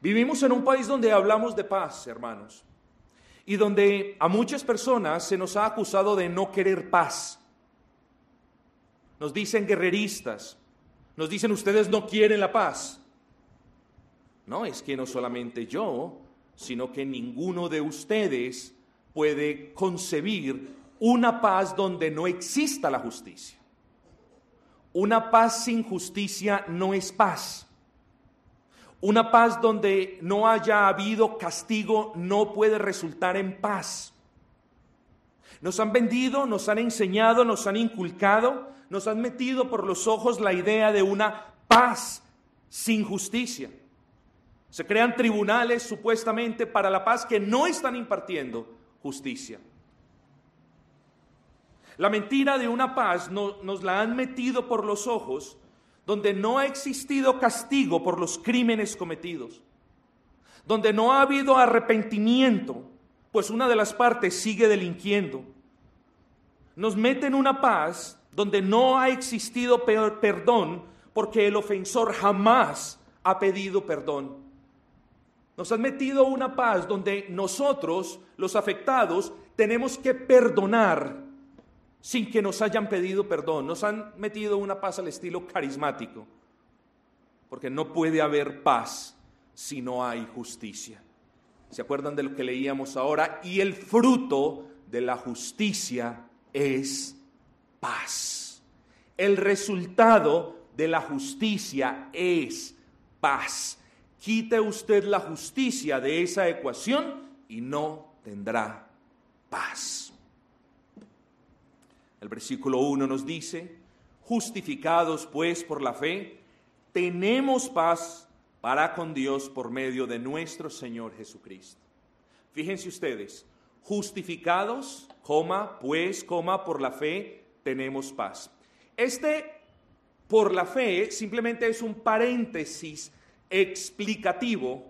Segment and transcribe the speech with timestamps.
[0.00, 2.64] Vivimos en un país donde hablamos de paz, hermanos,
[3.44, 7.40] y donde a muchas personas se nos ha acusado de no querer paz.
[9.18, 10.58] Nos dicen guerreristas,
[11.16, 13.00] nos dicen ustedes no quieren la paz.
[14.46, 16.20] No, es que no solamente yo,
[16.54, 18.74] sino que ninguno de ustedes
[19.12, 23.58] puede concebir una paz donde no exista la justicia.
[24.92, 27.65] Una paz sin justicia no es paz.
[29.00, 34.14] Una paz donde no haya habido castigo no puede resultar en paz.
[35.60, 40.40] Nos han vendido, nos han enseñado, nos han inculcado, nos han metido por los ojos
[40.40, 42.22] la idea de una paz
[42.68, 43.70] sin justicia.
[44.70, 48.66] Se crean tribunales supuestamente para la paz que no están impartiendo
[49.02, 49.58] justicia.
[51.96, 55.56] La mentira de una paz nos la han metido por los ojos
[56.06, 59.60] donde no ha existido castigo por los crímenes cometidos,
[60.64, 62.84] donde no ha habido arrepentimiento,
[63.32, 65.44] pues una de las partes sigue delinquiendo.
[66.76, 73.38] Nos mete en una paz donde no ha existido perdón porque el ofensor jamás ha
[73.38, 74.36] pedido perdón.
[75.56, 81.25] Nos han metido una paz donde nosotros, los afectados, tenemos que perdonar
[82.06, 83.66] sin que nos hayan pedido perdón.
[83.66, 86.24] Nos han metido una paz al estilo carismático,
[87.48, 89.16] porque no puede haber paz
[89.54, 91.02] si no hay justicia.
[91.68, 93.40] ¿Se acuerdan de lo que leíamos ahora?
[93.42, 97.16] Y el fruto de la justicia es
[97.80, 98.62] paz.
[99.16, 102.76] El resultado de la justicia es
[103.18, 103.80] paz.
[104.20, 108.88] Quite usted la justicia de esa ecuación y no tendrá
[109.50, 110.05] paz.
[112.26, 113.76] El versículo 1 nos dice,
[114.22, 116.40] justificados pues por la fe,
[116.90, 118.28] tenemos paz
[118.60, 121.80] para con Dios por medio de nuestro Señor Jesucristo.
[122.50, 123.46] Fíjense ustedes,
[123.80, 125.06] justificados,
[125.80, 128.50] pues, por la fe, tenemos paz.
[128.96, 129.44] Este
[130.26, 133.12] por la fe simplemente es un paréntesis
[133.48, 134.82] explicativo,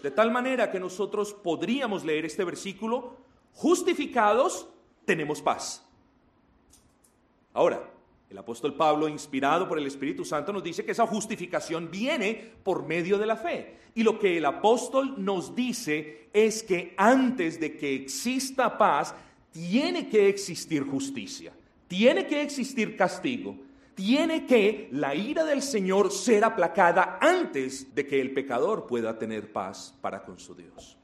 [0.00, 3.16] de tal manera que nosotros podríamos leer este versículo,
[3.52, 4.68] justificados,
[5.04, 5.84] tenemos paz.
[7.54, 7.90] Ahora,
[8.28, 12.84] el apóstol Pablo, inspirado por el Espíritu Santo, nos dice que esa justificación viene por
[12.84, 13.76] medio de la fe.
[13.94, 19.14] Y lo que el apóstol nos dice es que antes de que exista paz,
[19.52, 21.52] tiene que existir justicia,
[21.86, 23.56] tiene que existir castigo,
[23.94, 29.52] tiene que la ira del Señor ser aplacada antes de que el pecador pueda tener
[29.52, 30.98] paz para con su Dios.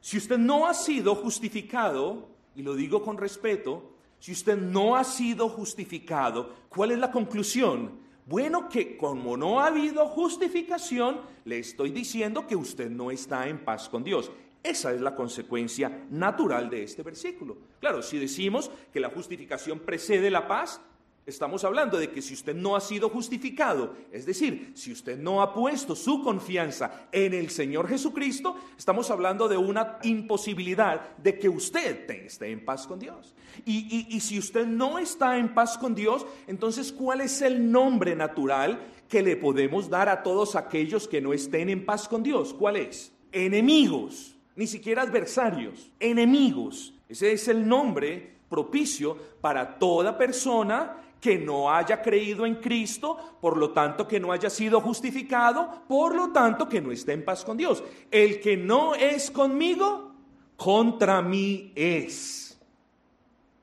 [0.00, 5.04] Si usted no ha sido justificado, y lo digo con respeto, si usted no ha
[5.04, 8.00] sido justificado, ¿cuál es la conclusión?
[8.26, 13.64] Bueno, que como no ha habido justificación, le estoy diciendo que usted no está en
[13.64, 14.30] paz con Dios.
[14.62, 17.56] Esa es la consecuencia natural de este versículo.
[17.80, 20.80] Claro, si decimos que la justificación precede la paz,
[21.28, 25.42] Estamos hablando de que si usted no ha sido justificado, es decir, si usted no
[25.42, 31.50] ha puesto su confianza en el Señor Jesucristo, estamos hablando de una imposibilidad de que
[31.50, 33.34] usted esté en paz con Dios.
[33.66, 38.16] Y, y si usted no está en paz con Dios, entonces ¿cuál es el nombre
[38.16, 42.54] natural que le podemos dar a todos aquellos que no estén en paz con Dios?
[42.54, 43.12] ¿Cuál es?
[43.32, 46.94] Enemigos, ni siquiera adversarios, enemigos.
[47.06, 53.56] Ese es el nombre propicio para toda persona que no haya creído en Cristo, por
[53.56, 57.44] lo tanto que no haya sido justificado, por lo tanto que no esté en paz
[57.44, 57.82] con Dios.
[58.10, 60.12] El que no es conmigo,
[60.56, 62.58] contra mí es.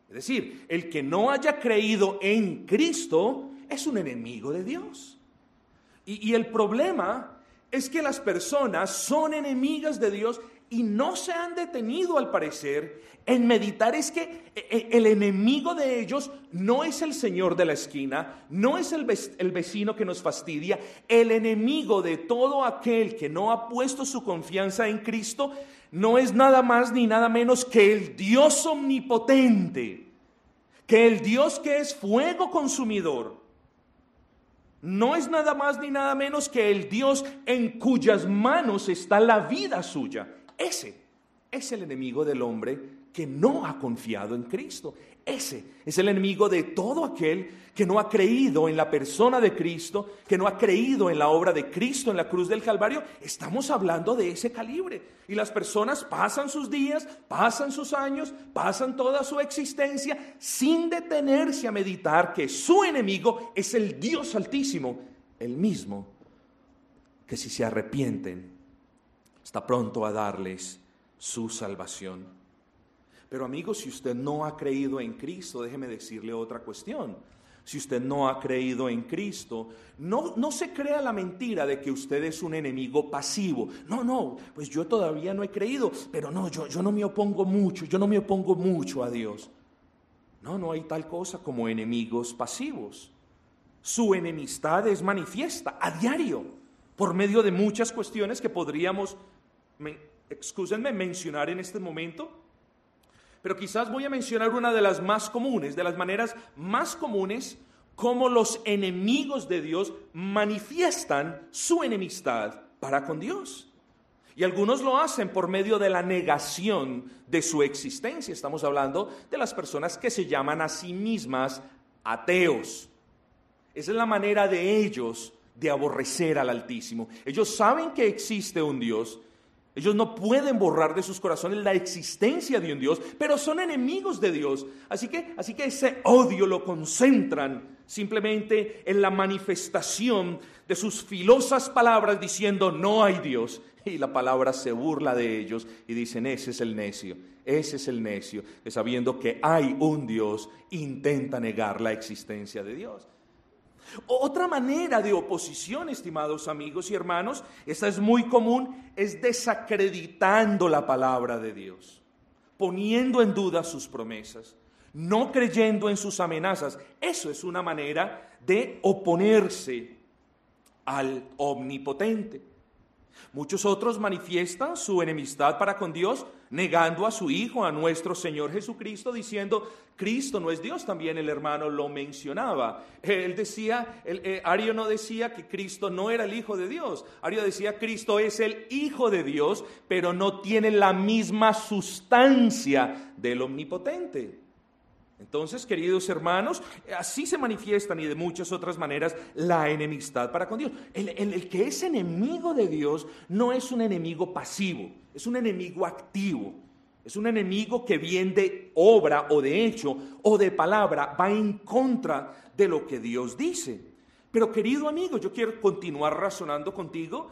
[0.10, 5.18] Es decir, el que no haya creído en Cristo es un enemigo de Dios.
[6.06, 7.38] Y, y el problema
[7.72, 10.40] es que las personas son enemigas de Dios
[10.76, 15.74] y no se han detenido al parecer en meditar es que eh, eh, el enemigo
[15.74, 20.22] de ellos no es el señor de la esquina, no es el, vecino que nos
[20.22, 20.78] fastidia,
[21.08, 25.54] el enemigo de todo aquel que no ha puesto su confianza en Cristo
[25.92, 30.10] no es nada más ni nada menos que el Dios omnipotente,
[30.86, 33.42] que el Dios que es fuego consumidor.
[34.82, 39.40] No es nada más ni nada menos que el Dios en cuyas manos está la
[39.40, 40.28] vida suya.
[40.58, 40.96] Ese
[41.52, 42.80] es el enemigo del hombre
[43.12, 44.94] que no ha confiado en Cristo.
[45.26, 49.56] Ese es el enemigo de todo aquel que no ha creído en la persona de
[49.56, 53.04] Cristo, que no ha creído en la obra de Cristo en la cruz del Calvario.
[53.22, 55.02] Estamos hablando de ese calibre.
[55.28, 61.68] Y las personas pasan sus días, pasan sus años, pasan toda su existencia sin detenerse
[61.68, 65.00] a meditar que su enemigo es el Dios altísimo,
[65.40, 66.08] el mismo
[67.26, 68.55] que si se arrepienten
[69.46, 70.80] está pronto a darles
[71.20, 72.26] su salvación.
[73.30, 77.16] Pero amigos, si usted no ha creído en Cristo, déjeme decirle otra cuestión.
[77.64, 79.70] Si usted no ha creído en Cristo,
[80.00, 83.70] no, no se crea la mentira de que usted es un enemigo pasivo.
[83.88, 87.46] No, no, pues yo todavía no he creído, pero no, yo, yo no me opongo
[87.46, 89.50] mucho, yo no me opongo mucho a Dios.
[90.42, 93.12] No, no hay tal cosa como enemigos pasivos.
[93.82, 96.46] Su enemistad es manifiesta a diario
[96.96, 99.18] por medio de muchas cuestiones que podríamos,
[99.80, 99.98] me,
[100.94, 102.32] mencionar en este momento.
[103.42, 107.60] Pero quizás voy a mencionar una de las más comunes, de las maneras más comunes
[107.96, 113.72] como los enemigos de Dios manifiestan su enemistad para con Dios.
[114.36, 118.34] Y algunos lo hacen por medio de la negación de su existencia.
[118.34, 121.62] Estamos hablando de las personas que se llaman a sí mismas
[122.04, 122.90] ateos.
[123.74, 127.08] Esa es la manera de ellos de aborrecer al Altísimo.
[127.24, 129.20] Ellos saben que existe un Dios.
[129.76, 134.22] Ellos no pueden borrar de sus corazones la existencia de un Dios, pero son enemigos
[134.22, 134.66] de Dios.
[134.88, 141.70] Así que, así que ese odio lo concentran simplemente en la manifestación de sus filosas
[141.70, 143.62] palabras diciendo no hay Dios.
[143.84, 147.88] Y la palabra se burla de ellos y dicen, ese es el necio, ese es
[147.88, 153.08] el necio, que sabiendo que hay un Dios, intenta negar la existencia de Dios.
[154.08, 160.86] Otra manera de oposición, estimados amigos y hermanos, esta es muy común, es desacreditando la
[160.86, 162.02] palabra de Dios,
[162.58, 164.56] poniendo en duda sus promesas,
[164.94, 166.80] no creyendo en sus amenazas.
[167.00, 169.96] Eso es una manera de oponerse
[170.86, 172.55] al omnipotente.
[173.34, 178.52] Muchos otros manifiestan su enemistad para con Dios, negando a su Hijo, a nuestro Señor
[178.52, 182.86] Jesucristo, diciendo, Cristo no es Dios, también el hermano lo mencionaba.
[183.02, 187.44] Él decía, eh, Ario no decía que Cristo no era el Hijo de Dios, Ario
[187.44, 194.45] decía, Cristo es el Hijo de Dios, pero no tiene la misma sustancia del Omnipotente.
[195.20, 196.62] Entonces, queridos hermanos,
[196.98, 200.72] así se manifiestan y de muchas otras maneras la enemistad para con Dios.
[200.94, 205.86] El, el, que es enemigo de Dios no es un enemigo pasivo, es un enemigo
[205.86, 206.66] activo.
[207.06, 211.60] Es un enemigo que bien de obra o de hecho o de palabra va en
[211.60, 213.80] contra de lo que Dios dice.
[214.32, 217.32] Pero querido amigo, yo quiero continuar razonando contigo.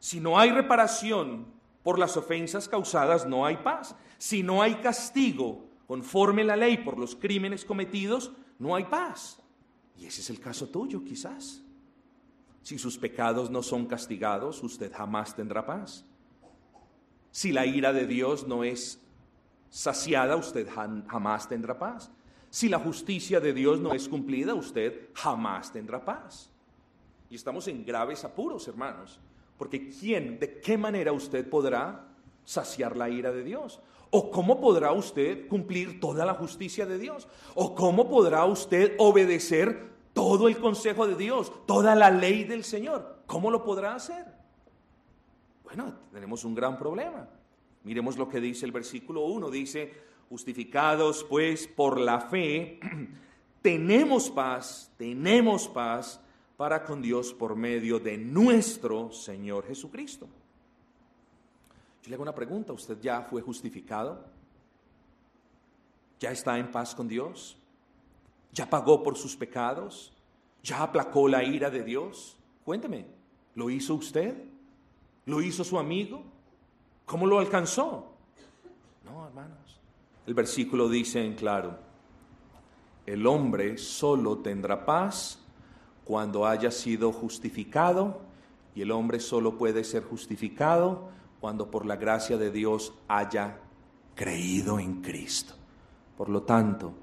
[0.00, 1.46] Si no hay reparación
[1.84, 3.94] por las ofensas causadas, no hay paz.
[4.18, 9.40] Si no hay castigo conforme la ley por los crímenes cometidos, no hay paz.
[9.98, 11.62] Y ese es el caso tuyo, quizás.
[12.62, 16.04] Si sus pecados no son castigados, usted jamás tendrá paz.
[17.30, 19.00] Si la ira de Dios no es
[19.68, 22.10] saciada, usted jamás tendrá paz.
[22.48, 26.48] Si la justicia de Dios no es cumplida, usted jamás tendrá paz.
[27.28, 29.18] Y estamos en graves apuros, hermanos,
[29.58, 32.06] porque ¿quién, de qué manera usted podrá
[32.44, 33.80] saciar la ira de Dios?
[34.16, 37.26] ¿O cómo podrá usted cumplir toda la justicia de Dios?
[37.56, 43.24] ¿O cómo podrá usted obedecer todo el consejo de Dios, toda la ley del Señor?
[43.26, 44.24] ¿Cómo lo podrá hacer?
[45.64, 47.28] Bueno, tenemos un gran problema.
[47.82, 49.50] Miremos lo que dice el versículo 1.
[49.50, 49.92] Dice,
[50.28, 52.78] justificados pues por la fe,
[53.62, 56.20] tenemos paz, tenemos paz
[56.56, 60.28] para con Dios por medio de nuestro Señor Jesucristo.
[62.04, 64.26] Yo le hago una pregunta, ¿usted ya fue justificado?
[66.20, 67.56] ¿Ya está en paz con Dios?
[68.52, 70.12] ¿Ya pagó por sus pecados?
[70.62, 72.36] ¿Ya aplacó la ira de Dios?
[72.62, 73.06] Cuénteme,
[73.54, 74.36] ¿lo hizo usted?
[75.24, 76.22] ¿Lo hizo su amigo?
[77.06, 78.12] ¿Cómo lo alcanzó?
[79.02, 79.80] No, hermanos.
[80.26, 81.78] El versículo dice en claro,
[83.06, 85.38] el hombre solo tendrá paz
[86.04, 88.20] cuando haya sido justificado
[88.74, 93.58] y el hombre solo puede ser justificado cuando por la gracia de Dios haya
[94.14, 95.52] creído en Cristo.
[96.16, 96.94] Por lo tanto,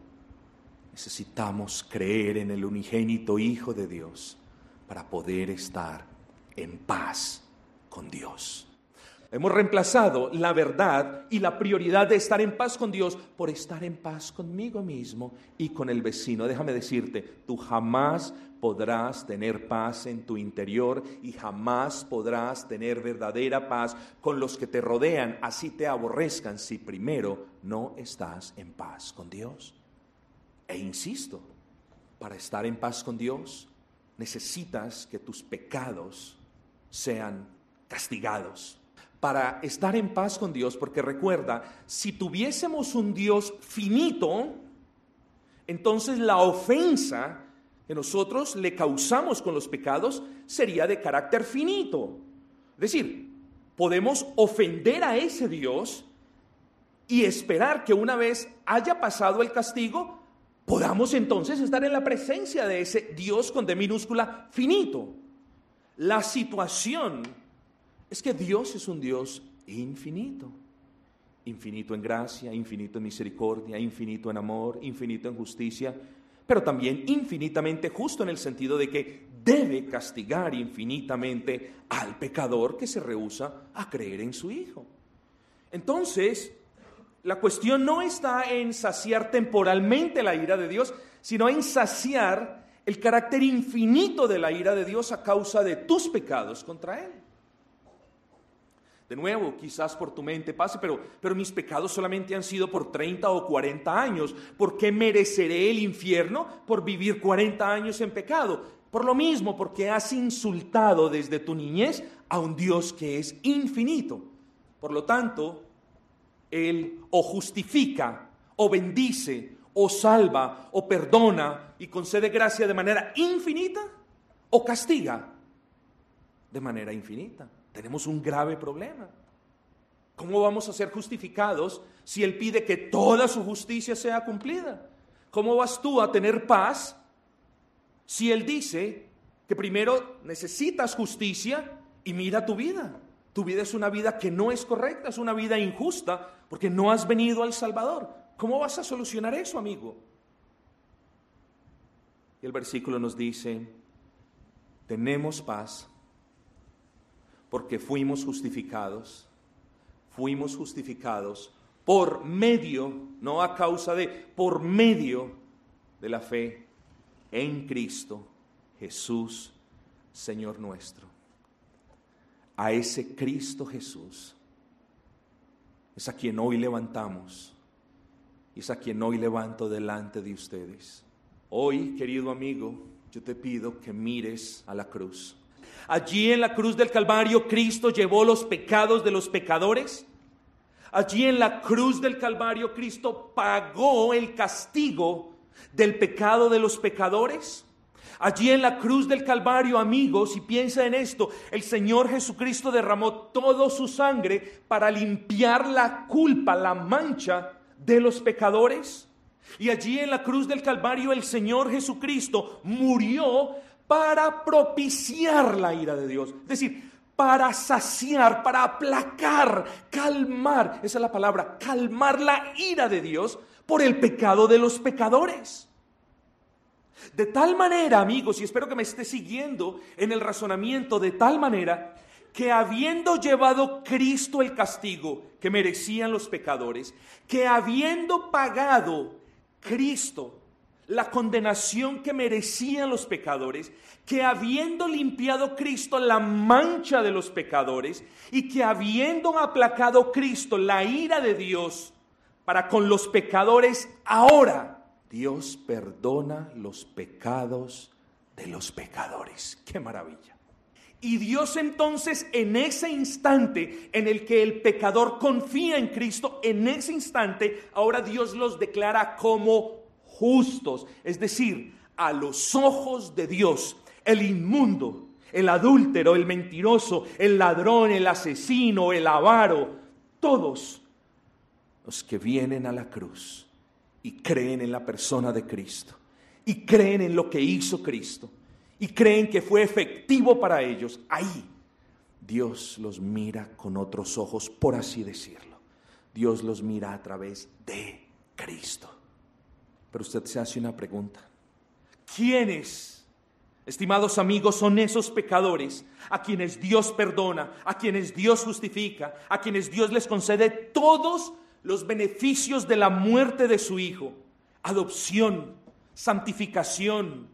[0.91, 4.39] necesitamos creer en el unigénito Hijo de Dios
[4.87, 6.07] para poder estar
[6.55, 7.43] en paz
[7.87, 8.67] con Dios.
[9.31, 13.83] Hemos reemplazado la verdad y la prioridad de estar en paz con Dios por estar
[13.83, 16.47] en paz conmigo mismo y con el vecino.
[16.47, 23.67] Déjame decirte, tú jamás podrás tener paz en tu interior y jamás podrás tener verdadera
[23.67, 29.11] paz con los que te rodean, así te aborrezcan si primero no estás en paz
[29.11, 29.73] con Dios.
[30.67, 31.41] E insisto,
[32.19, 33.67] para estar en paz con Dios
[34.17, 36.37] necesitas que tus pecados
[36.91, 37.47] sean
[37.87, 38.77] castigados.
[39.19, 44.55] Para estar en paz con Dios, porque recuerda, si tuviésemos un Dios finito,
[45.67, 47.50] entonces la ofensa
[47.95, 52.19] nosotros le causamos con los pecados sería de carácter finito.
[52.75, 53.29] Es decir,
[53.75, 56.05] podemos ofender a ese Dios
[57.07, 60.21] y esperar que una vez haya pasado el castigo,
[60.65, 65.09] podamos entonces estar en la presencia de ese Dios con D minúscula finito.
[65.97, 67.23] La situación
[68.09, 70.51] es que Dios es un Dios infinito.
[71.45, 75.95] Infinito en gracia, infinito en misericordia, infinito en amor, infinito en justicia,
[76.51, 82.87] pero también infinitamente justo en el sentido de que debe castigar infinitamente al pecador que
[82.87, 84.85] se rehúsa a creer en su Hijo.
[85.71, 86.51] Entonces,
[87.23, 92.99] la cuestión no está en saciar temporalmente la ira de Dios, sino en saciar el
[92.99, 97.13] carácter infinito de la ira de Dios a causa de tus pecados contra Él.
[99.11, 102.93] De nuevo, quizás por tu mente pase, pero, pero mis pecados solamente han sido por
[102.93, 104.33] 30 o 40 años.
[104.55, 108.63] ¿Por qué mereceré el infierno por vivir 40 años en pecado?
[108.89, 114.21] Por lo mismo, porque has insultado desde tu niñez a un Dios que es infinito.
[114.79, 115.61] Por lo tanto,
[116.49, 123.81] Él o justifica, o bendice, o salva, o perdona y concede gracia de manera infinita,
[124.51, 125.33] o castiga
[126.49, 129.09] de manera infinita tenemos un grave problema.
[130.15, 134.87] ¿Cómo vamos a ser justificados si Él pide que toda su justicia sea cumplida?
[135.31, 136.97] ¿Cómo vas tú a tener paz
[138.05, 139.07] si Él dice
[139.47, 142.99] que primero necesitas justicia y mira tu vida?
[143.33, 146.91] Tu vida es una vida que no es correcta, es una vida injusta, porque no
[146.91, 148.13] has venido al Salvador.
[148.35, 149.95] ¿Cómo vas a solucionar eso, amigo?
[152.41, 153.67] Y el versículo nos dice,
[154.87, 155.90] tenemos paz
[157.51, 159.27] porque fuimos justificados,
[160.15, 161.53] fuimos justificados
[161.85, 162.91] por medio,
[163.21, 165.33] no a causa de, por medio
[165.99, 166.65] de la fe
[167.31, 168.25] en Cristo
[168.79, 169.51] Jesús,
[170.11, 171.05] Señor nuestro.
[172.57, 174.35] A ese Cristo Jesús
[175.95, 177.53] es a quien hoy levantamos
[178.55, 181.03] es a quien hoy levanto delante de ustedes.
[181.49, 182.75] Hoy, querido amigo,
[183.11, 185.35] yo te pido que mires a la cruz
[185.87, 190.05] Allí en la cruz del Calvario Cristo llevó los pecados de los pecadores.
[190.91, 195.31] Allí en la cruz del Calvario Cristo pagó el castigo
[195.71, 197.65] del pecado de los pecadores.
[198.19, 203.13] Allí en la cruz del Calvario, amigos, y piensa en esto, el Señor Jesucristo derramó
[203.13, 209.07] toda su sangre para limpiar la culpa, la mancha de los pecadores.
[209.57, 213.55] Y allí en la cruz del Calvario el Señor Jesucristo murió
[213.91, 216.29] para propiciar la ira de Dios.
[216.43, 223.01] Es decir, para saciar, para aplacar, calmar, esa es la palabra, calmar la ira de
[223.01, 225.67] Dios por el pecado de los pecadores.
[227.13, 231.37] De tal manera, amigos, y espero que me esté siguiendo en el razonamiento, de tal
[231.37, 231.93] manera
[232.31, 236.93] que habiendo llevado Cristo el castigo que merecían los pecadores,
[237.27, 239.15] que habiendo pagado
[239.59, 240.40] Cristo
[240.91, 243.71] la condenación que merecían los pecadores,
[244.05, 250.83] que habiendo limpiado Cristo la mancha de los pecadores y que habiendo aplacado Cristo la
[250.83, 251.93] ira de Dios
[252.43, 257.91] para con los pecadores, ahora Dios perdona los pecados
[258.35, 259.63] de los pecadores.
[259.65, 260.35] ¡Qué maravilla!
[260.99, 266.67] Y Dios entonces en ese instante en el que el pecador confía en Cristo, en
[266.67, 269.80] ese instante, ahora Dios los declara como
[270.21, 273.75] justos, es decir, a los ojos de Dios,
[274.05, 279.79] el inmundo, el adúltero, el mentiroso, el ladrón, el asesino, el avaro,
[280.19, 280.83] todos
[281.83, 283.47] los que vienen a la cruz
[284.03, 285.95] y creen en la persona de Cristo
[286.45, 288.29] y creen en lo que hizo Cristo
[288.77, 291.45] y creen que fue efectivo para ellos, ahí
[292.19, 295.57] Dios los mira con otros ojos, por así decirlo.
[296.13, 299.00] Dios los mira a través de Cristo.
[299.91, 301.19] Pero usted se hace una pregunta.
[302.15, 303.05] ¿Quiénes,
[303.65, 309.69] estimados amigos, son esos pecadores a quienes Dios perdona, a quienes Dios justifica, a quienes
[309.69, 311.33] Dios les concede todos
[311.63, 314.13] los beneficios de la muerte de su Hijo?
[314.63, 315.53] Adopción,
[315.93, 317.27] santificación,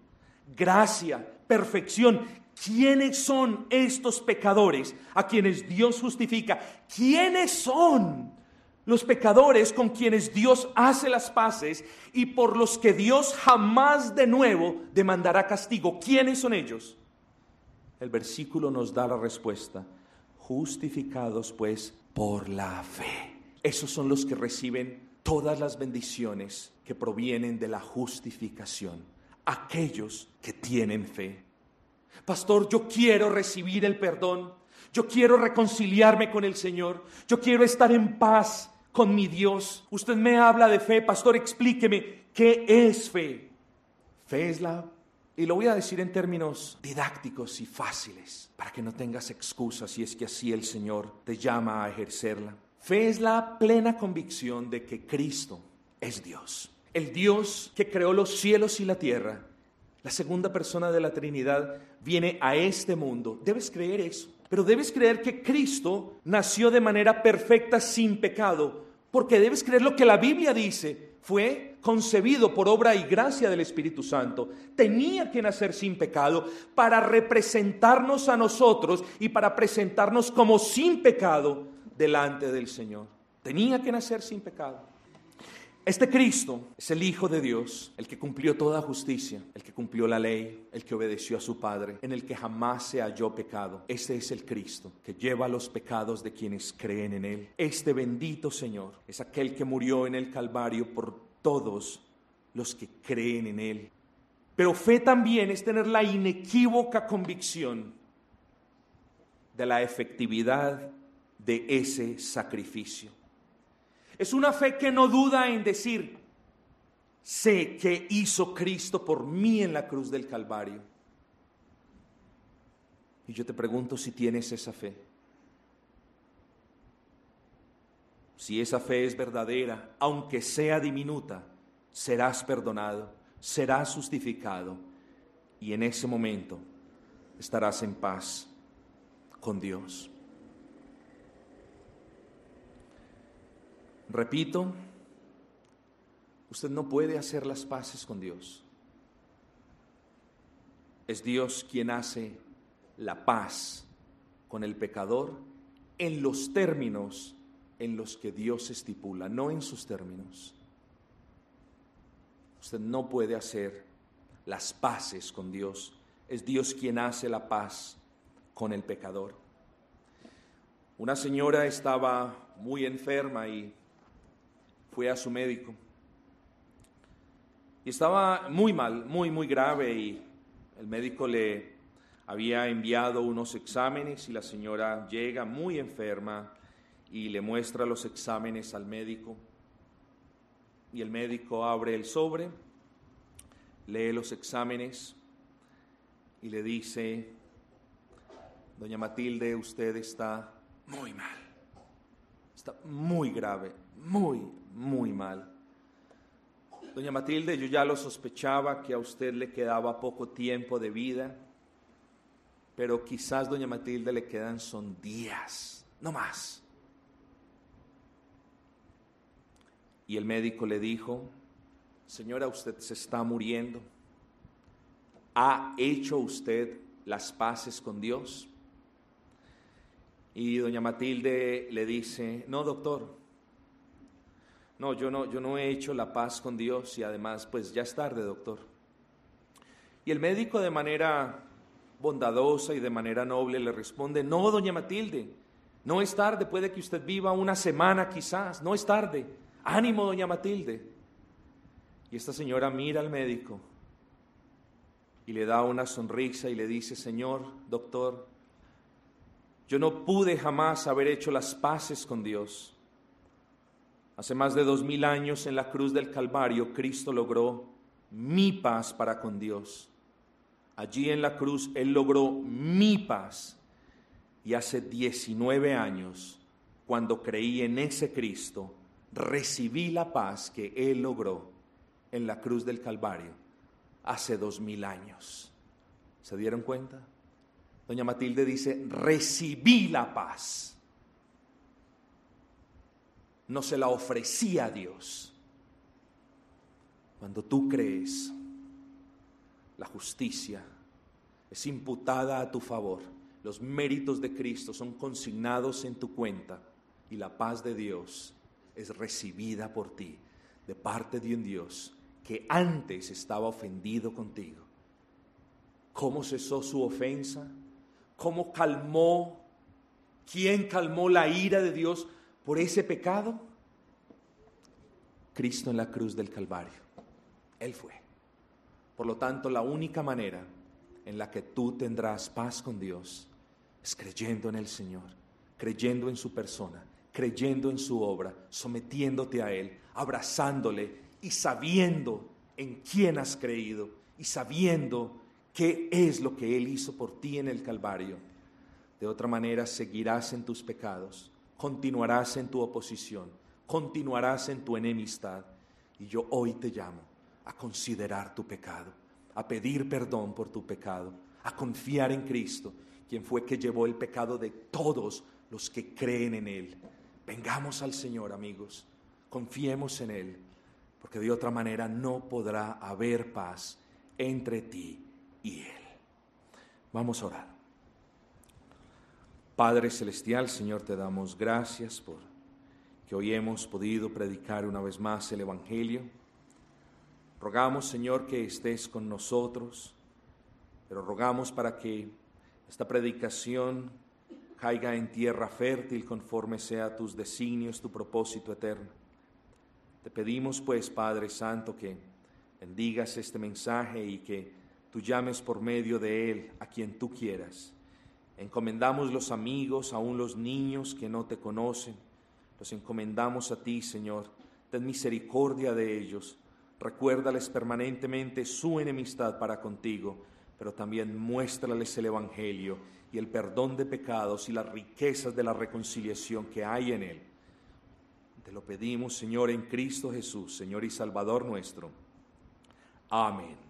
[0.56, 2.26] gracia, perfección.
[2.64, 6.60] ¿Quiénes son estos pecadores a quienes Dios justifica?
[6.94, 8.37] ¿Quiénes son
[8.88, 14.26] los pecadores con quienes Dios hace las paces y por los que Dios jamás de
[14.26, 16.00] nuevo demandará castigo.
[16.00, 16.98] ¿Quiénes son ellos?
[18.00, 19.86] El versículo nos da la respuesta.
[20.38, 23.36] Justificados pues por la fe.
[23.62, 29.04] Esos son los que reciben todas las bendiciones que provienen de la justificación.
[29.44, 31.44] Aquellos que tienen fe.
[32.24, 34.54] Pastor, yo quiero recibir el perdón.
[34.94, 37.04] Yo quiero reconciliarme con el Señor.
[37.28, 39.86] Yo quiero estar en paz con mi Dios.
[39.92, 43.48] Usted me habla de fe, pastor, explíqueme qué es fe.
[44.26, 44.84] Fe es la
[45.36, 49.92] y lo voy a decir en términos didácticos y fáciles, para que no tengas excusas
[49.92, 52.56] si es que así el Señor te llama a ejercerla.
[52.80, 55.60] Fe es la plena convicción de que Cristo
[56.02, 56.72] es Dios.
[56.92, 59.46] El Dios que creó los cielos y la tierra,
[60.02, 63.40] la segunda persona de la Trinidad, viene a este mundo.
[63.46, 64.28] Debes creer eso.
[64.50, 69.96] Pero debes creer que Cristo nació de manera perfecta sin pecado, porque debes creer lo
[69.96, 71.16] que la Biblia dice.
[71.22, 74.50] Fue concebido por obra y gracia del Espíritu Santo.
[74.76, 81.68] Tenía que nacer sin pecado para representarnos a nosotros y para presentarnos como sin pecado
[81.98, 83.08] delante del Señor.
[83.42, 84.97] Tenía que nacer sin pecado.
[85.88, 90.06] Este Cristo es el Hijo de Dios, el que cumplió toda justicia, el que cumplió
[90.06, 93.86] la ley, el que obedeció a su Padre, en el que jamás se halló pecado.
[93.88, 97.50] Este es el Cristo que lleva los pecados de quienes creen en Él.
[97.58, 102.02] Este bendito Señor es aquel que murió en el Calvario por todos
[102.54, 103.90] los que creen en Él.
[104.58, 107.94] Pero fe también es tener la inequívoca convicción
[109.56, 110.92] de la efectividad
[111.38, 113.10] de ese sacrificio.
[114.18, 116.18] Es una fe que no duda en decir,
[117.22, 120.82] sé que hizo Cristo por mí en la cruz del Calvario.
[123.28, 124.96] Y yo te pregunto si tienes esa fe.
[128.38, 131.44] Si esa fe es verdadera, aunque sea diminuta,
[131.92, 134.78] serás perdonado, serás justificado
[135.60, 136.60] y en ese momento
[137.40, 138.48] estarás en paz
[139.40, 140.10] con Dios.
[144.10, 144.74] Repito,
[146.50, 148.64] usted no puede hacer las paces con Dios.
[151.08, 152.38] Es Dios quien hace
[152.98, 153.86] la paz
[154.48, 155.34] con el pecador
[155.98, 157.36] en los términos
[157.80, 160.54] en los que Dios estipula, no en sus términos.
[162.62, 163.86] Usted no puede hacer
[164.46, 165.94] las paces con Dios.
[166.28, 167.98] Es Dios quien hace la paz
[168.54, 169.36] con el pecador.
[170.98, 173.72] Una señora estaba muy enferma y
[174.98, 175.76] fue a su médico.
[177.86, 180.26] Y estaba muy mal, muy, muy grave y
[180.80, 181.74] el médico le
[182.26, 186.52] había enviado unos exámenes y la señora llega muy enferma
[187.12, 189.38] y le muestra los exámenes al médico.
[190.92, 192.50] Y el médico abre el sobre,
[193.86, 195.16] lee los exámenes
[196.42, 197.34] y le dice,
[198.80, 200.52] doña Matilde, usted está
[200.88, 201.38] muy mal,
[202.56, 203.72] está muy grave,
[204.04, 204.42] muy,
[204.78, 205.52] muy mal.
[206.94, 211.36] Doña Matilde, yo ya lo sospechaba que a usted le quedaba poco tiempo de vida,
[212.76, 216.64] pero quizás doña Matilde le quedan son días, no más.
[220.06, 221.24] Y el médico le dijo,
[222.06, 223.82] señora, usted se está muriendo.
[225.34, 228.48] ¿Ha hecho usted las paces con Dios?
[230.36, 233.17] Y doña Matilde le dice, no, doctor,
[234.80, 237.82] no, yo no, yo no he hecho la paz con Dios y además, pues ya
[237.82, 238.60] es tarde, doctor.
[240.06, 241.44] Y el médico de manera
[242.00, 245.34] bondadosa y de manera noble le responde, no, doña Matilde,
[245.84, 249.26] no es tarde, puede que usted viva una semana quizás, no es tarde.
[249.64, 250.86] Ánimo, doña Matilde.
[252.12, 253.60] Y esta señora mira al médico
[255.26, 258.28] y le da una sonrisa y le dice, Señor, doctor,
[259.68, 262.77] yo no pude jamás haber hecho las paces con Dios.
[264.18, 267.70] Hace más de dos mil años en la cruz del Calvario, Cristo logró
[268.10, 269.90] mi paz para con Dios.
[270.76, 273.58] Allí en la cruz Él logró mi paz.
[274.44, 276.40] Y hace 19 años,
[276.88, 278.74] cuando creí en ese Cristo,
[279.12, 281.52] recibí la paz que Él logró
[282.12, 283.32] en la cruz del Calvario
[284.04, 285.52] hace dos mil años.
[286.22, 287.00] ¿Se dieron cuenta?
[287.88, 290.77] Doña Matilde dice, recibí la paz.
[293.48, 295.34] No se la ofrecía a Dios.
[297.20, 298.32] Cuando tú crees,
[299.78, 300.64] la justicia
[301.50, 303.02] es imputada a tu favor.
[303.44, 306.62] Los méritos de Cristo son consignados en tu cuenta
[307.10, 308.34] y la paz de Dios
[308.76, 310.18] es recibida por ti
[310.68, 314.64] de parte de un Dios que antes estaba ofendido contigo.
[315.94, 317.50] ¿Cómo cesó su ofensa?
[318.18, 319.40] ¿Cómo calmó?
[320.30, 322.08] ¿Quién calmó la ira de Dios
[322.48, 323.38] por ese pecado?
[325.34, 326.80] Cristo en la cruz del Calvario.
[327.60, 327.92] Él fue.
[328.96, 330.46] Por lo tanto, la única manera
[331.06, 333.28] en la que tú tendrás paz con Dios
[333.84, 335.04] es creyendo en el Señor,
[335.58, 336.82] creyendo en su persona,
[337.12, 344.24] creyendo en su obra, sometiéndote a Él, abrazándole y sabiendo en quién has creído y
[344.24, 345.18] sabiendo
[345.54, 348.16] qué es lo que Él hizo por ti en el Calvario.
[349.02, 353.30] De otra manera seguirás en tus pecados, continuarás en tu oposición,
[353.66, 355.44] continuarás en tu enemistad.
[356.00, 357.02] Y yo hoy te llamo
[357.46, 358.94] a considerar tu pecado,
[359.34, 361.12] a pedir perdón por tu pecado,
[361.44, 362.72] a confiar en Cristo,
[363.10, 366.78] quien fue que llevó el pecado de todos los que creen en Él.
[367.26, 368.86] Vengamos al Señor, amigos,
[369.30, 370.38] confiemos en Él,
[371.02, 373.80] porque de otra manera no podrá haber paz
[374.18, 375.04] entre ti
[375.42, 375.68] y Él.
[376.92, 377.57] Vamos a orar.
[379.58, 382.20] Padre Celestial, Señor, te damos gracias por
[383.10, 386.02] que hoy hemos podido predicar una vez más el Evangelio.
[387.42, 389.96] Rogamos, Señor, que estés con nosotros,
[390.88, 392.08] pero rogamos para que
[392.70, 393.90] esta predicación
[394.58, 398.92] caiga en tierra fértil conforme sea tus designios, tu propósito eterno.
[400.04, 401.98] Te pedimos pues, Padre Santo, que
[402.60, 404.52] bendigas este mensaje y que
[404.92, 407.74] tú llames por medio de él a quien tú quieras.
[408.38, 411.96] Encomendamos los amigos, aún los niños que no te conocen,
[412.60, 414.30] los encomendamos a ti, Señor.
[414.70, 416.38] Ten misericordia de ellos.
[416.80, 420.18] Recuérdales permanentemente su enemistad para contigo,
[420.58, 422.78] pero también muéstrales el Evangelio
[423.12, 427.22] y el perdón de pecados y las riquezas de la reconciliación que hay en él.
[428.44, 431.90] Te lo pedimos, Señor, en Cristo Jesús, Señor y Salvador nuestro.
[433.10, 433.67] Amén.